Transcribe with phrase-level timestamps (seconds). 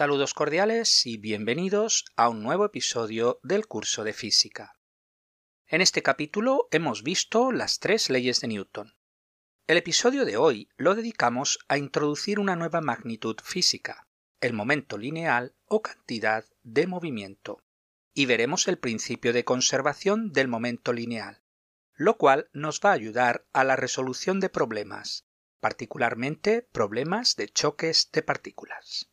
[0.00, 4.78] Saludos cordiales y bienvenidos a un nuevo episodio del curso de física.
[5.66, 8.94] En este capítulo hemos visto las tres leyes de Newton.
[9.66, 14.08] El episodio de hoy lo dedicamos a introducir una nueva magnitud física,
[14.40, 17.62] el momento lineal o cantidad de movimiento,
[18.14, 21.42] y veremos el principio de conservación del momento lineal,
[21.92, 25.26] lo cual nos va a ayudar a la resolución de problemas,
[25.60, 29.10] particularmente problemas de choques de partículas.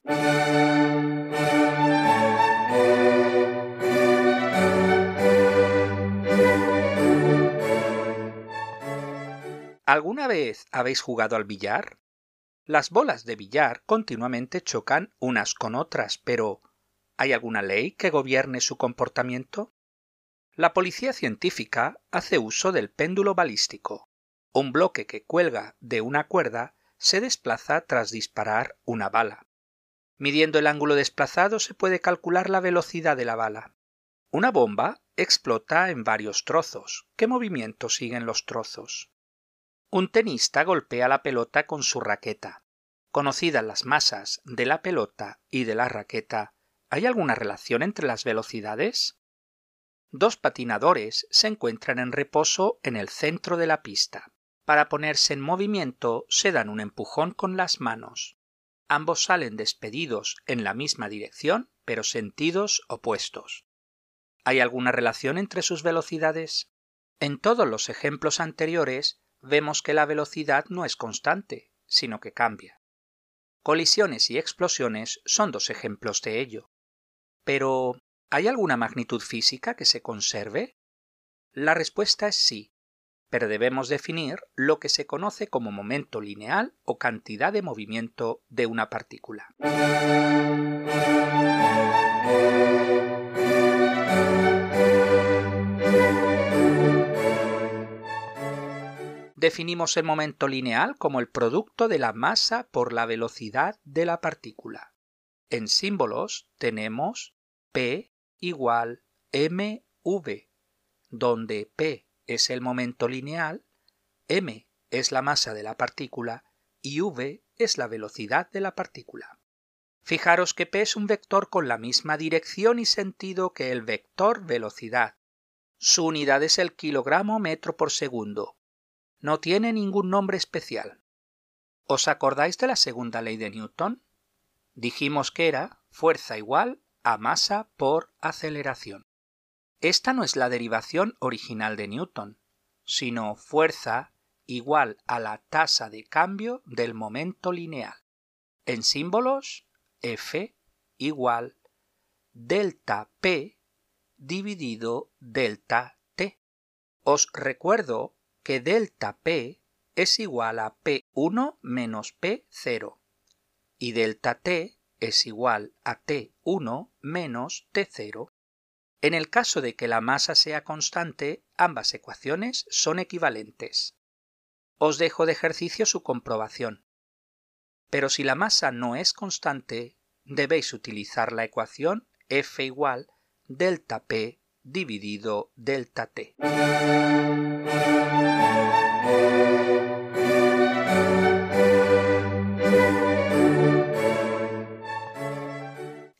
[9.85, 11.97] ¿Alguna vez habéis jugado al billar?
[12.65, 16.61] Las bolas de billar continuamente chocan unas con otras, pero
[17.15, 19.73] ¿hay alguna ley que gobierne su comportamiento?
[20.51, 24.09] La policía científica hace uso del péndulo balístico,
[24.53, 29.47] un bloque que cuelga de una cuerda se desplaza tras disparar una bala.
[30.17, 33.75] Midiendo el ángulo desplazado se puede calcular la velocidad de la bala.
[34.31, 37.07] Una bomba explota en varios trozos.
[37.15, 39.11] ¿Qué movimiento siguen los trozos?
[39.89, 42.63] Un tenista golpea la pelota con su raqueta.
[43.11, 46.55] Conocidas las masas de la pelota y de la raqueta,
[46.89, 49.17] ¿hay alguna relación entre las velocidades?
[50.11, 54.31] Dos patinadores se encuentran en reposo en el centro de la pista.
[54.67, 58.35] Para ponerse en movimiento se dan un empujón con las manos.
[58.89, 63.65] Ambos salen despedidos en la misma dirección, pero sentidos opuestos.
[64.43, 66.69] ¿Hay alguna relación entre sus velocidades?
[67.21, 72.81] En todos los ejemplos anteriores vemos que la velocidad no es constante, sino que cambia.
[73.63, 76.71] Colisiones y explosiones son dos ejemplos de ello.
[77.45, 80.77] Pero, ¿hay alguna magnitud física que se conserve?
[81.53, 82.73] La respuesta es sí,
[83.29, 88.65] pero debemos definir lo que se conoce como momento lineal o cantidad de movimiento de
[88.65, 89.53] una partícula.
[99.35, 104.19] Definimos el momento lineal como el producto de la masa por la velocidad de la
[104.19, 104.93] partícula.
[105.49, 107.35] En símbolos tenemos
[107.71, 110.49] P igual mv,
[111.09, 113.65] donde P es el momento lineal,
[114.27, 116.43] m es la masa de la partícula
[116.81, 119.39] y v es la velocidad de la partícula.
[120.01, 124.45] Fijaros que p es un vector con la misma dirección y sentido que el vector
[124.45, 125.17] velocidad.
[125.77, 128.57] Su unidad es el kilogramo metro por segundo.
[129.19, 131.01] No tiene ningún nombre especial.
[131.85, 134.03] ¿Os acordáis de la segunda ley de Newton?
[134.75, 139.06] Dijimos que era fuerza igual a masa por aceleración.
[139.81, 142.39] Esta no es la derivación original de Newton,
[142.83, 144.13] sino fuerza
[144.47, 147.95] igual a la tasa de cambio del momento lineal.
[148.65, 149.67] En símbolos,
[150.01, 150.55] F
[150.97, 151.55] igual
[152.33, 153.57] delta P
[154.17, 156.39] dividido delta T.
[157.03, 159.61] Os recuerdo que delta P
[159.95, 162.97] es igual a P1 menos P0
[163.77, 168.31] y delta T es igual a T1 menos T0
[169.01, 173.95] en el caso de que la masa sea constante, ambas ecuaciones son equivalentes.
[174.77, 176.83] Os dejo de ejercicio su comprobación.
[177.89, 183.07] Pero si la masa no es constante, debéis utilizar la ecuación F igual
[183.47, 186.35] delta P dividido delta T.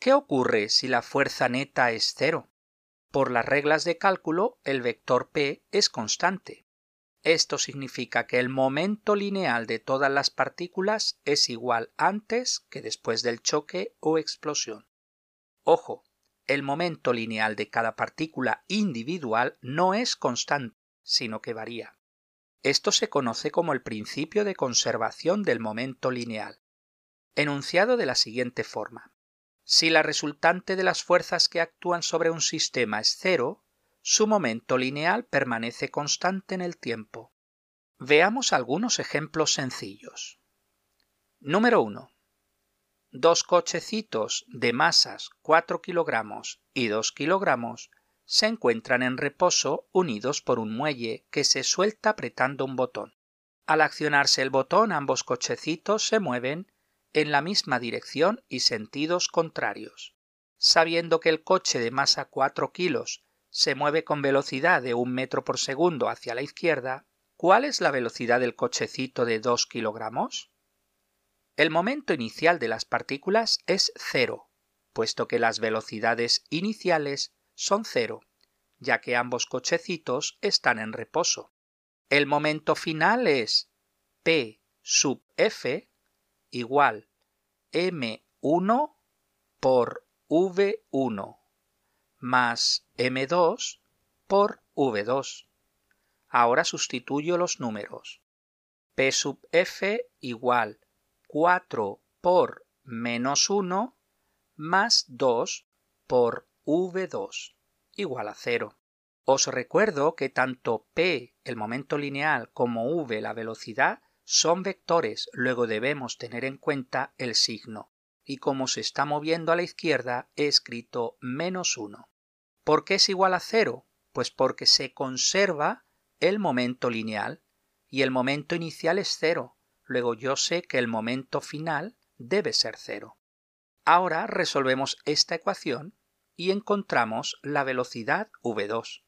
[0.00, 2.48] ¿Qué ocurre si la fuerza neta es cero?
[3.10, 6.66] Por las reglas de cálculo, el vector p es constante.
[7.22, 13.22] Esto significa que el momento lineal de todas las partículas es igual antes que después
[13.22, 14.86] del choque o explosión.
[15.64, 16.04] Ojo,
[16.46, 21.98] el momento lineal de cada partícula individual no es constante, sino que varía.
[22.62, 26.60] Esto se conoce como el principio de conservación del momento lineal,
[27.36, 29.12] enunciado de la siguiente forma.
[29.70, 33.66] Si la resultante de las fuerzas que actúan sobre un sistema es cero,
[34.00, 37.34] su momento lineal permanece constante en el tiempo.
[37.98, 40.40] Veamos algunos ejemplos sencillos.
[41.38, 42.10] Número 1.
[43.10, 47.90] Dos cochecitos de masas 4 kilogramos y 2 kilogramos
[48.24, 53.12] se encuentran en reposo unidos por un muelle que se suelta apretando un botón.
[53.66, 56.72] Al accionarse el botón ambos cochecitos se mueven
[57.12, 60.14] en la misma dirección y sentidos contrarios.
[60.56, 65.44] Sabiendo que el coche de masa 4 kilos se mueve con velocidad de un metro
[65.44, 67.06] por segundo hacia la izquierda,
[67.36, 70.50] ¿cuál es la velocidad del cochecito de 2 kilogramos?
[71.56, 74.50] El momento inicial de las partículas es cero,
[74.92, 78.20] puesto que las velocidades iniciales son cero,
[78.78, 81.52] ya que ambos cochecitos están en reposo.
[82.10, 83.70] El momento final es
[84.22, 85.87] P sub F
[86.50, 87.08] igual
[87.72, 88.94] M1
[89.60, 91.38] por V1
[92.18, 93.80] más M2
[94.26, 95.46] por V2.
[96.28, 98.20] Ahora sustituyo los números.
[98.94, 100.80] P sub F igual
[101.28, 103.96] 4 por menos 1
[104.56, 105.66] más 2
[106.06, 107.54] por V2
[107.94, 108.76] igual a 0.
[109.24, 115.66] Os recuerdo que tanto p, el momento lineal, como v, la velocidad, son vectores, luego
[115.66, 117.94] debemos tener en cuenta el signo.
[118.26, 122.10] Y como se está moviendo a la izquierda, he escrito menos 1.
[122.62, 123.86] ¿Por qué es igual a 0?
[124.12, 125.86] Pues porque se conserva
[126.20, 127.42] el momento lineal
[127.88, 129.56] y el momento inicial es 0.
[129.84, 133.18] Luego yo sé que el momento final debe ser 0.
[133.86, 135.96] Ahora resolvemos esta ecuación
[136.36, 139.04] y encontramos la velocidad v2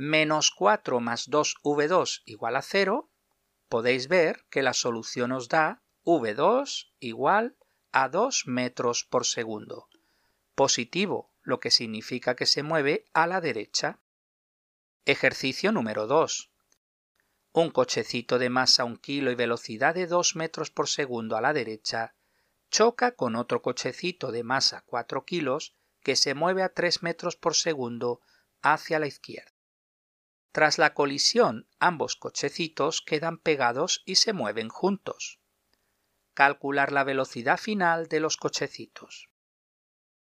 [0.00, 3.09] menos 4 más 2v2 igual a 0,
[3.70, 5.66] podéis ver que la solución os da
[6.04, 7.56] v2 igual
[7.92, 9.88] a 2 metros por segundo.
[10.54, 14.00] Positivo, lo que significa que se mueve a la derecha.
[15.06, 16.50] Ejercicio número 2.
[17.52, 21.52] Un cochecito de masa 1 kilo y velocidad de 2 metros por segundo a la
[21.52, 22.14] derecha
[22.70, 27.54] choca con otro cochecito de masa 4 kilos que se mueve a 3 metros por
[27.54, 28.20] segundo
[28.62, 29.59] hacia la izquierda.
[30.52, 35.40] Tras la colisión, ambos cochecitos quedan pegados y se mueven juntos.
[36.34, 39.30] Calcular la velocidad final de los cochecitos.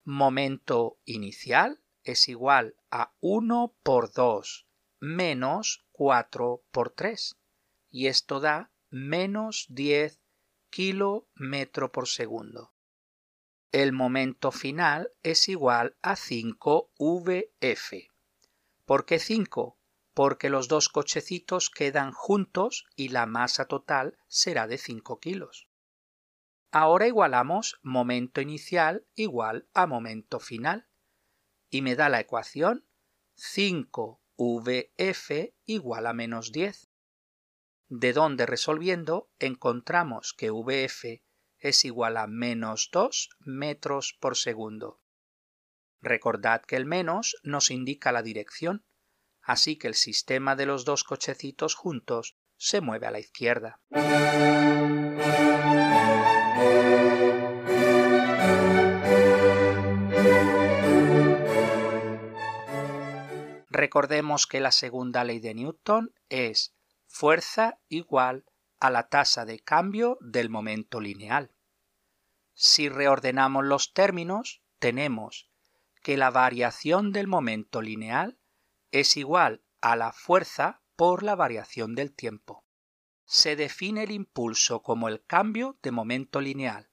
[0.05, 4.67] Momento inicial es igual a 1 por 2
[5.01, 7.37] menos 4 por 3
[7.91, 10.21] y esto da menos 10
[10.69, 12.73] kilómetro por segundo.
[13.73, 18.11] El momento final es igual a 5 VF.
[18.85, 19.80] ¿Por qué 5?
[20.15, 25.69] Porque los dos cochecitos quedan juntos y la masa total será de 5 kilos.
[26.73, 30.89] Ahora igualamos momento inicial igual a momento final
[31.69, 32.87] y me da la ecuación
[33.37, 36.91] 5vf igual a menos 10,
[37.89, 41.23] de donde resolviendo encontramos que vf
[41.59, 45.01] es igual a menos 2 metros por segundo.
[46.01, 48.87] Recordad que el menos nos indica la dirección
[49.51, 53.81] así que el sistema de los dos cochecitos juntos se mueve a la izquierda.
[63.71, 66.77] Recordemos que la segunda ley de Newton es
[67.09, 68.45] fuerza igual
[68.79, 71.51] a la tasa de cambio del momento lineal.
[72.55, 75.51] Si reordenamos los términos, tenemos
[76.03, 78.39] que la variación del momento lineal
[78.93, 82.65] es igual a la fuerza por la variación del tiempo.
[83.25, 86.91] Se define el impulso como el cambio de momento lineal,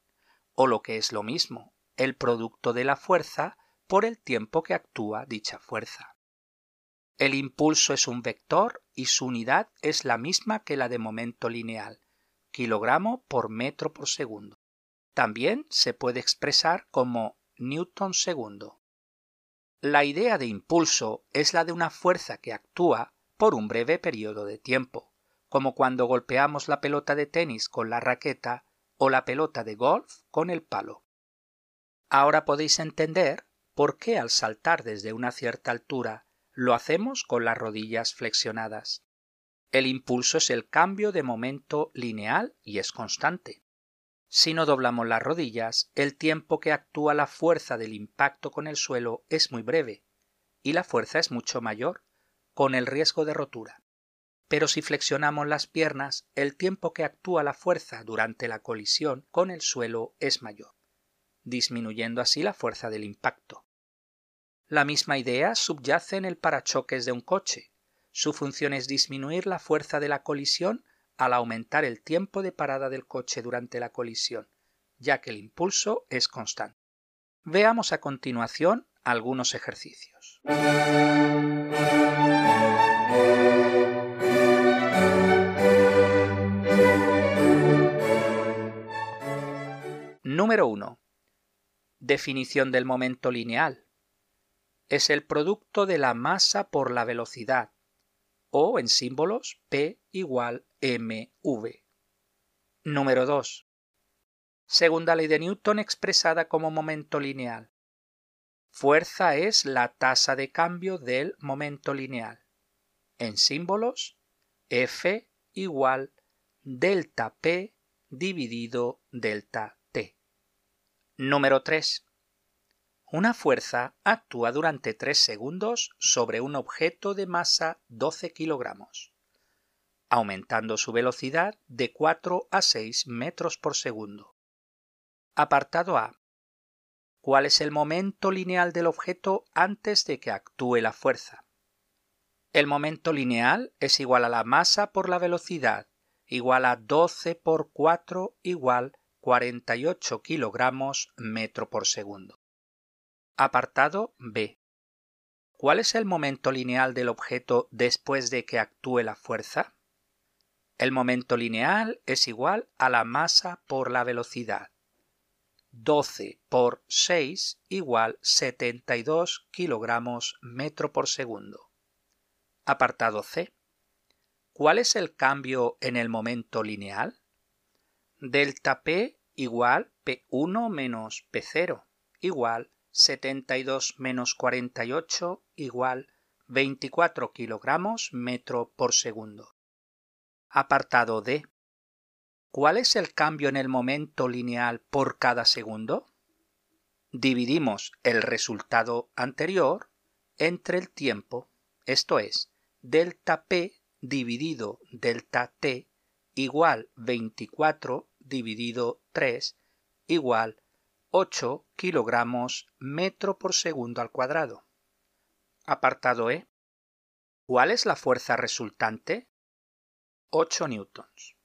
[0.54, 4.74] o lo que es lo mismo, el producto de la fuerza por el tiempo que
[4.74, 6.16] actúa dicha fuerza.
[7.18, 11.50] El impulso es un vector y su unidad es la misma que la de momento
[11.50, 12.00] lineal,
[12.51, 14.60] kilogramo por metro por segundo.
[15.16, 18.77] También se puede expresar como newton segundo.
[19.82, 24.46] La idea de impulso es la de una fuerza que actúa por un breve periodo
[24.46, 25.14] de tiempo,
[25.50, 28.66] como cuando golpeamos la pelota de tenis con la raqueta
[28.98, 31.06] o la pelota de golf con el palo.
[32.10, 37.58] Ahora podéis entender por qué al saltar desde una cierta altura lo hacemos con las
[37.58, 39.04] rodillas flexionadas.
[39.72, 43.62] El impulso es el cambio de momento lineal y es constante.
[44.38, 48.75] Si no doblamos las rodillas, el tiempo que actúa la fuerza del impacto con el
[48.75, 50.03] suelo es muy breve,
[50.62, 52.03] y la fuerza es mucho mayor,
[52.53, 53.82] con el riesgo de rotura.
[54.48, 59.50] Pero si flexionamos las piernas, el tiempo que actúa la fuerza durante la colisión con
[59.50, 60.75] el suelo es mayor,
[61.44, 63.65] disminuyendo así la fuerza del impacto.
[64.67, 67.72] La misma idea subyace en el parachoques de un coche.
[68.12, 70.86] Su función es disminuir la fuerza de la colisión
[71.18, 74.48] al aumentar el tiempo de parada del coche durante la colisión,
[74.98, 76.80] ya que el impulso es constante.
[77.44, 80.42] Veamos a continuación algunos ejercicios.
[90.24, 91.00] Número 1.
[92.00, 93.88] Definición del momento lineal.
[94.88, 97.72] Es el producto de la masa por la velocidad,
[98.50, 101.84] o en símbolos P igual mv.
[102.84, 103.68] Número 2.
[104.66, 107.72] Segunda ley de Newton expresada como momento lineal.
[108.70, 112.46] Fuerza es la tasa de cambio del momento lineal.
[113.18, 114.18] En símbolos,
[114.70, 116.13] F igual
[116.62, 117.75] delta P
[118.10, 120.18] dividido delta T.
[121.18, 122.07] Número 3.
[123.10, 129.14] Una fuerza actúa durante 3 segundos sobre un objeto de masa 12 kilogramos,
[130.10, 134.36] aumentando su velocidad de 4 a 6 metros por segundo.
[135.36, 136.20] Apartado A.
[137.22, 141.46] ¿Cuál es el momento lineal del objeto antes de que actúe la fuerza?
[142.52, 145.88] El momento lineal es igual a la masa por la velocidad,
[146.26, 152.37] igual a 12 por 4 igual 48 kilogramos metro por segundo.
[153.39, 154.60] Apartado B.
[155.51, 159.75] ¿Cuál es el momento lineal del objeto después de que actúe la fuerza?
[160.79, 164.72] El momento lineal es igual a la masa por la velocidad.
[165.70, 171.70] 12 por 6 igual 72 kilogramos metro por segundo.
[172.65, 173.53] Apartado C.
[174.51, 177.20] ¿Cuál es el cambio en el momento lineal?
[178.17, 181.84] Delta P igual P1 menos P0
[182.20, 186.08] igual 72 menos 48 igual
[186.48, 189.54] 24 kilogramos metro por segundo.
[190.50, 191.46] Apartado D.
[192.50, 196.08] ¿Cuál es el cambio en el momento lineal por cada segundo?
[197.12, 199.92] Dividimos el resultado anterior
[200.39, 201.51] entre el tiempo,
[201.86, 202.50] esto es,
[202.82, 205.88] delta P dividido delta T
[206.34, 209.56] igual 24 dividido 3
[210.08, 210.60] igual
[211.12, 214.68] 8 kilogramos metro por segundo al cuadrado.
[215.66, 216.50] Apartado E.
[217.46, 219.30] ¿Cuál es la fuerza resultante?
[220.32, 221.38] 8 newtons.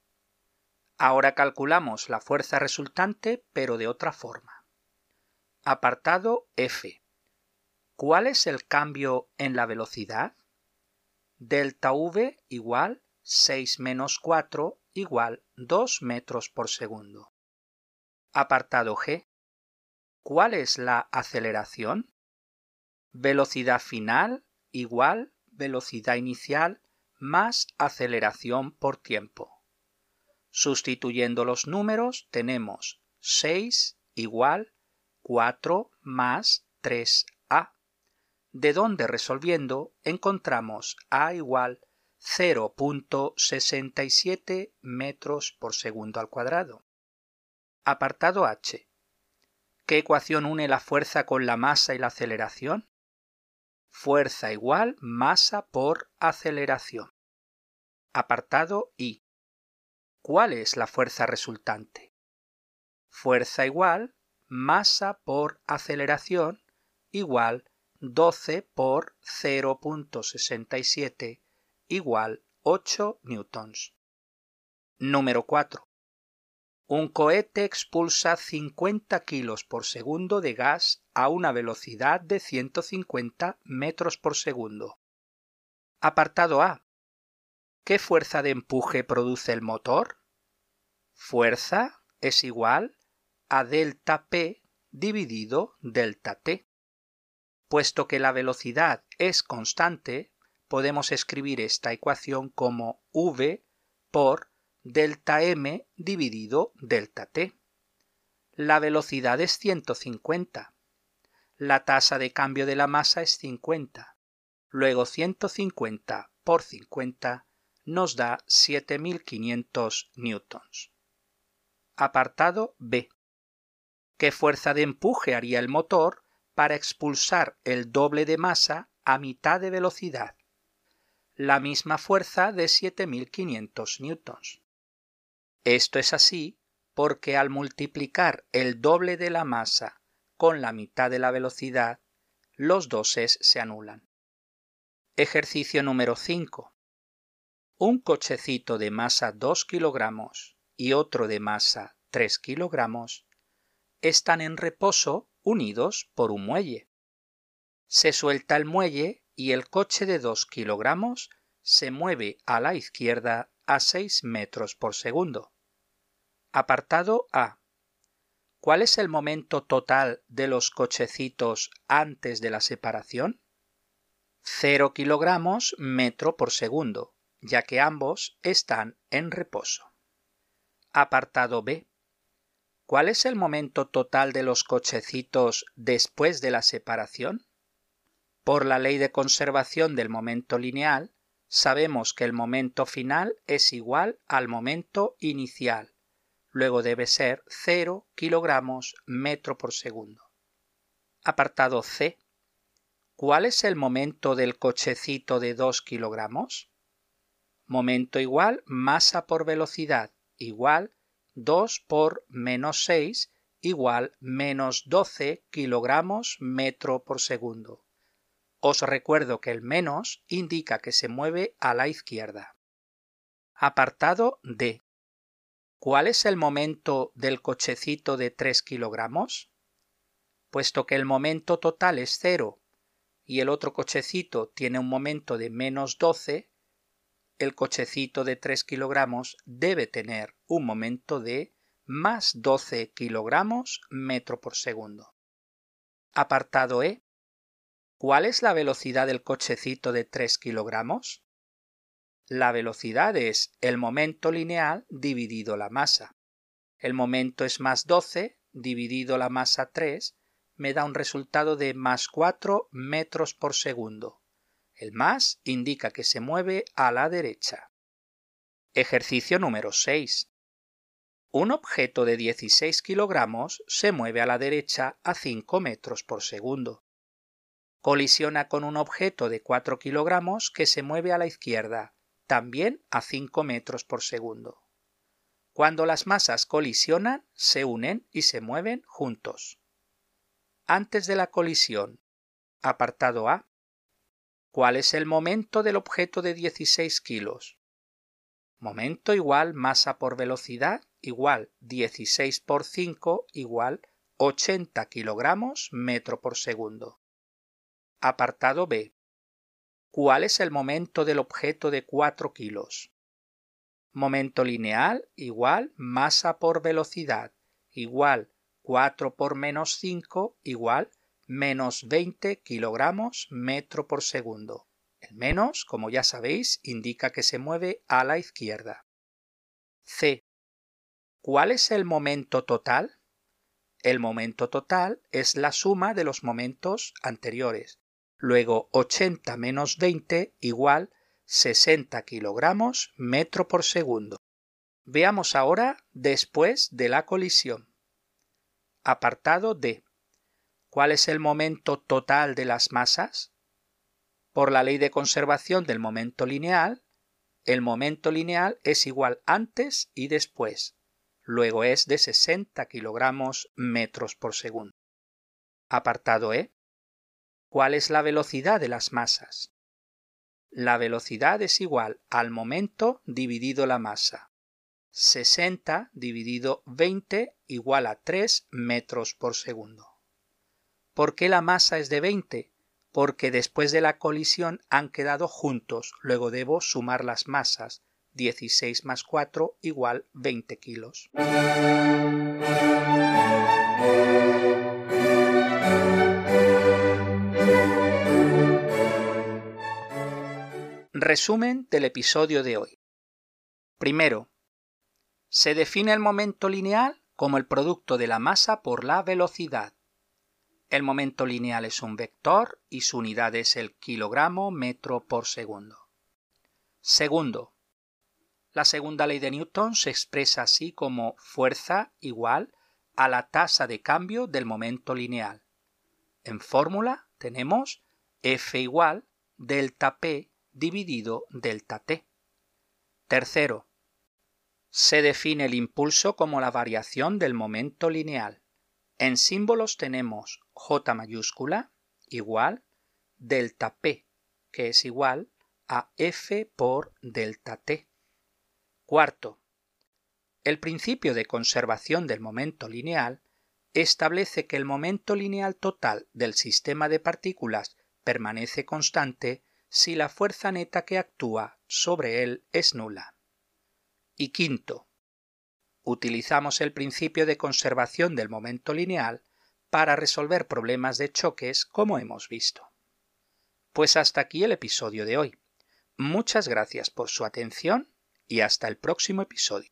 [0.98, 4.66] Ahora calculamos la fuerza resultante, pero de otra forma.
[5.64, 7.04] Apartado F.
[7.94, 10.36] ¿Cuál es el cambio en la velocidad?
[11.38, 17.32] Delta V igual 6 menos 4 igual 2 metros por segundo.
[18.32, 19.28] Apartado G.
[20.22, 22.14] ¿Cuál es la aceleración?
[23.10, 26.80] Velocidad final igual velocidad inicial
[27.18, 29.64] más aceleración por tiempo.
[30.50, 34.72] Sustituyendo los números tenemos 6 igual
[35.22, 37.72] 4 más 3a,
[38.52, 41.80] de donde resolviendo encontramos a igual
[42.20, 46.84] 0.67 metros por segundo al cuadrado.
[47.84, 48.88] Apartado H.
[49.92, 52.88] ¿Qué ecuación une la fuerza con la masa y la aceleración?
[53.90, 57.12] Fuerza igual masa por aceleración.
[58.14, 59.22] Apartado I.
[60.22, 62.14] ¿Cuál es la fuerza resultante?
[63.10, 64.14] Fuerza igual
[64.48, 66.64] masa por aceleración
[67.10, 67.70] igual
[68.00, 71.42] 12 por 0.67
[71.88, 73.94] igual 8 newtons.
[74.98, 75.86] Número 4.
[76.86, 84.18] Un cohete expulsa 50 kilos por segundo de gas a una velocidad de 150 metros
[84.18, 84.98] por segundo.
[86.00, 86.84] Apartado A.
[87.84, 90.18] ¿Qué fuerza de empuje produce el motor?
[91.14, 92.96] Fuerza es igual
[93.48, 96.68] a delta P dividido delta T.
[97.68, 100.32] Puesto que la velocidad es constante,
[100.68, 103.64] podemos escribir esta ecuación como V
[104.10, 104.51] por
[104.84, 107.56] delta M dividido delta T.
[108.52, 110.74] La velocidad es 150.
[111.56, 114.16] La tasa de cambio de la masa es 50.
[114.70, 117.46] Luego 150 por 50
[117.84, 120.90] nos da 7500 newtons.
[121.94, 123.08] Apartado B.
[124.16, 126.24] ¿Qué fuerza de empuje haría el motor
[126.54, 130.34] para expulsar el doble de masa a mitad de velocidad?
[131.36, 134.61] La misma fuerza de 7500 newtons.
[135.64, 136.58] Esto es así
[136.94, 140.00] porque al multiplicar el doble de la masa
[140.36, 142.00] con la mitad de la velocidad,
[142.54, 144.08] los doses se anulan.
[145.16, 146.72] Ejercicio número 5
[147.84, 153.26] un cochecito de masa 2 kilogramos y otro de masa 3 kilogramos
[154.02, 156.88] están en reposo unidos por un muelle.
[157.88, 161.30] Se suelta el muelle y el coche de 2 kilogramos
[161.62, 165.51] se mueve a la izquierda a 6 metros por segundo.
[166.52, 167.60] Apartado A.
[168.60, 173.40] ¿Cuál es el momento total de los cochecitos antes de la separación?
[174.42, 179.92] 0 kilogramos metro por segundo ya que ambos están en reposo.
[180.92, 181.88] Apartado B.
[182.86, 187.46] ¿Cuál es el momento total de los cochecitos después de la separación?
[188.44, 191.14] Por la ley de conservación del momento lineal,
[191.48, 195.91] sabemos que el momento final es igual al momento inicial.
[196.52, 200.30] Luego debe ser 0 kilogramos metro por segundo.
[201.24, 202.18] Apartado C.
[203.16, 206.70] ¿Cuál es el momento del cochecito de 2 kilogramos?
[207.66, 210.92] Momento igual masa por velocidad igual
[211.34, 217.86] 2 por menos 6 igual menos 12 kilogramos metro por segundo.
[218.60, 222.56] Os recuerdo que el menos indica que se mueve a la izquierda.
[223.54, 224.82] Apartado D.
[225.84, 229.50] ¿Cuál es el momento del cochecito de 3 kilogramos?
[230.48, 232.62] Puesto que el momento total es cero
[233.24, 236.48] y el otro cochecito tiene un momento de menos 12,
[237.38, 241.52] el cochecito de 3 kilogramos debe tener un momento de
[241.84, 245.16] más 12 kilogramos metro por segundo.
[246.14, 247.02] Apartado E.
[247.96, 251.24] ¿Cuál es la velocidad del cochecito de 3 kilogramos?
[252.34, 256.16] La velocidad es el momento lineal dividido la masa.
[256.78, 260.16] El momento es más 12 dividido la masa 3
[260.54, 264.22] me da un resultado de más 4 metros por segundo.
[264.74, 267.70] El más indica que se mueve a la derecha.
[268.72, 270.30] Ejercicio número 6.
[271.32, 276.82] Un objeto de 16 kilogramos se mueve a la derecha a 5 metros por segundo
[277.82, 283.00] colisiona con un objeto de 4 kilogramos que se mueve a la izquierda, también a
[283.00, 284.62] 5 metros por segundo.
[285.52, 289.58] Cuando las masas colisionan, se unen y se mueven juntos.
[290.66, 292.00] Antes de la colisión,
[292.62, 293.46] apartado A.
[294.50, 297.58] ¿Cuál es el momento del objeto de 16 kilos?
[298.58, 303.80] Momento igual masa por velocidad igual 16 por 5 igual
[304.18, 307.00] 80 kilogramos metro por segundo.
[308.00, 308.94] Apartado B.
[309.94, 312.94] ¿Cuál es el momento del objeto de 4 kilos?
[313.92, 317.34] Momento lineal igual masa por velocidad
[317.72, 320.90] igual 4 por menos 5 igual
[321.26, 324.66] menos 20 kilogramos metro por segundo.
[324.98, 328.86] El menos, como ya sabéis, indica que se mueve a la izquierda.
[329.82, 330.24] C.
[331.20, 332.98] ¿Cuál es el momento total?
[333.82, 337.81] El momento total es la suma de los momentos anteriores.
[338.24, 340.90] Luego 80 menos 20 igual
[341.24, 344.16] 60 kilogramos metro por segundo.
[344.84, 347.74] Veamos ahora después de la colisión.
[348.84, 349.82] Apartado D.
[350.70, 353.32] ¿Cuál es el momento total de las masas?
[354.30, 356.84] Por la ley de conservación del momento lineal,
[357.44, 360.76] el momento lineal es igual antes y después.
[361.22, 364.76] Luego es de 60 kilogramos metros por segundo.
[365.68, 366.52] Apartado E.
[367.52, 369.52] ¿Cuál es la velocidad de las masas?
[370.48, 374.30] La velocidad es igual al momento dividido la masa.
[374.88, 379.86] 60 dividido 20 igual a 3 metros por segundo.
[380.94, 382.50] ¿Por qué la masa es de 20?
[382.90, 387.82] Porque después de la colisión han quedado juntos, luego debo sumar las masas.
[388.14, 391.10] 16 más 4 igual 20 kilos.
[401.04, 402.78] Resumen del episodio de hoy.
[403.76, 404.30] Primero,
[405.28, 409.74] se define el momento lineal como el producto de la masa por la velocidad.
[410.70, 415.76] El momento lineal es un vector y su unidad es el kilogramo metro por segundo.
[416.80, 417.52] Segundo,
[418.52, 422.54] la segunda ley de Newton se expresa así como fuerza igual
[422.94, 425.42] a la tasa de cambio del momento lineal.
[426.22, 427.82] En fórmula tenemos
[428.22, 429.04] F igual
[429.36, 432.06] delta P dividido delta t.
[433.08, 433.68] Tercero,
[434.70, 438.42] se define el impulso como la variación del momento lineal.
[438.98, 441.72] En símbolos tenemos J mayúscula
[442.06, 442.64] igual
[443.18, 444.06] delta P,
[444.50, 445.30] que es igual
[445.68, 447.88] a F por delta T.
[448.86, 449.40] Cuarto,
[450.44, 453.22] el principio de conservación del momento lineal
[453.74, 460.52] establece que el momento lineal total del sistema de partículas permanece constante si la fuerza
[460.52, 463.16] neta que actúa sobre él es nula.
[464.14, 464.86] Y quinto,
[465.82, 469.24] utilizamos el principio de conservación del momento lineal
[469.70, 472.70] para resolver problemas de choques como hemos visto.
[473.72, 475.38] Pues hasta aquí el episodio de hoy.
[475.96, 477.94] Muchas gracias por su atención
[478.28, 479.70] y hasta el próximo episodio.